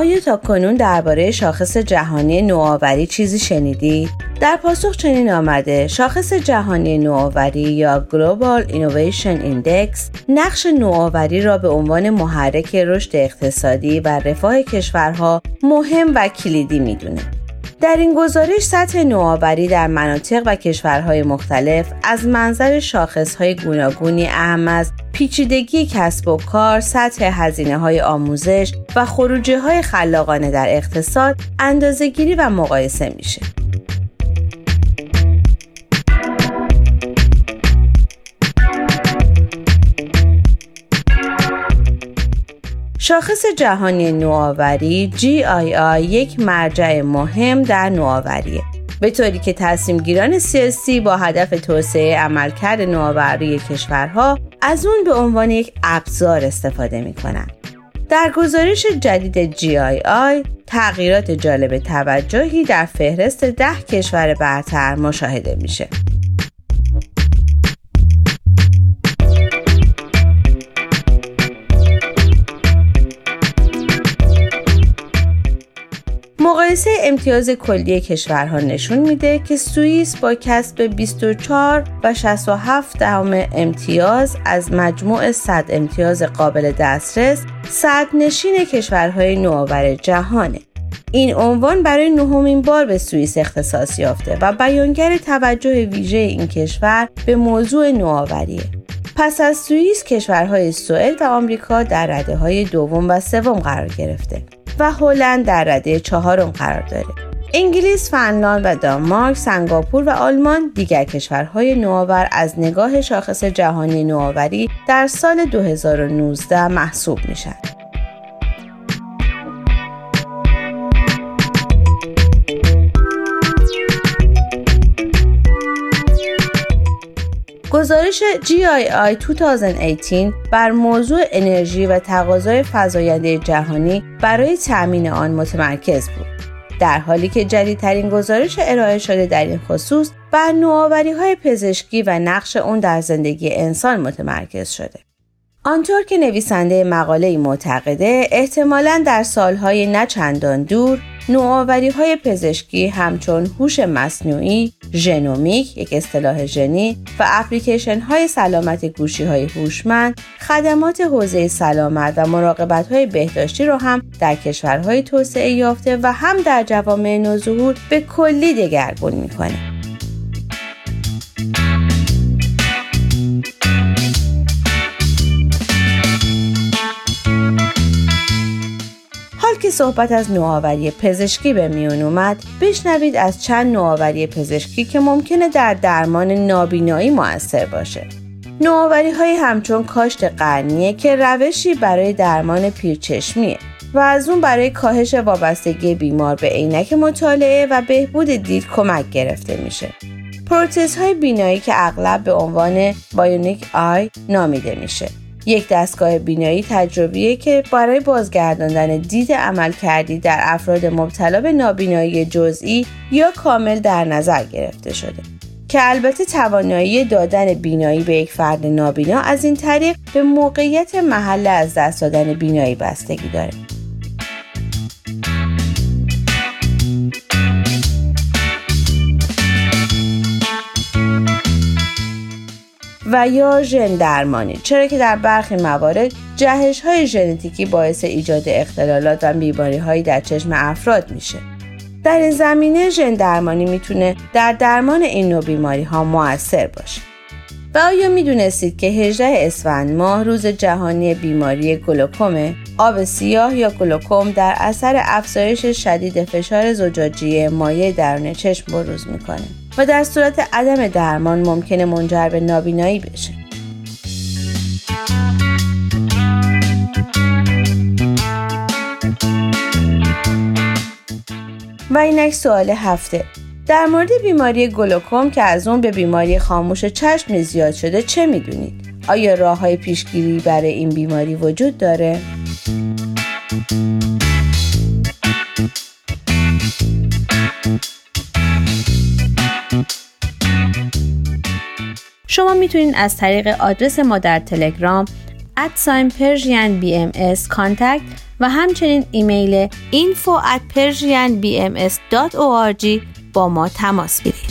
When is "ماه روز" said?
249.90-250.46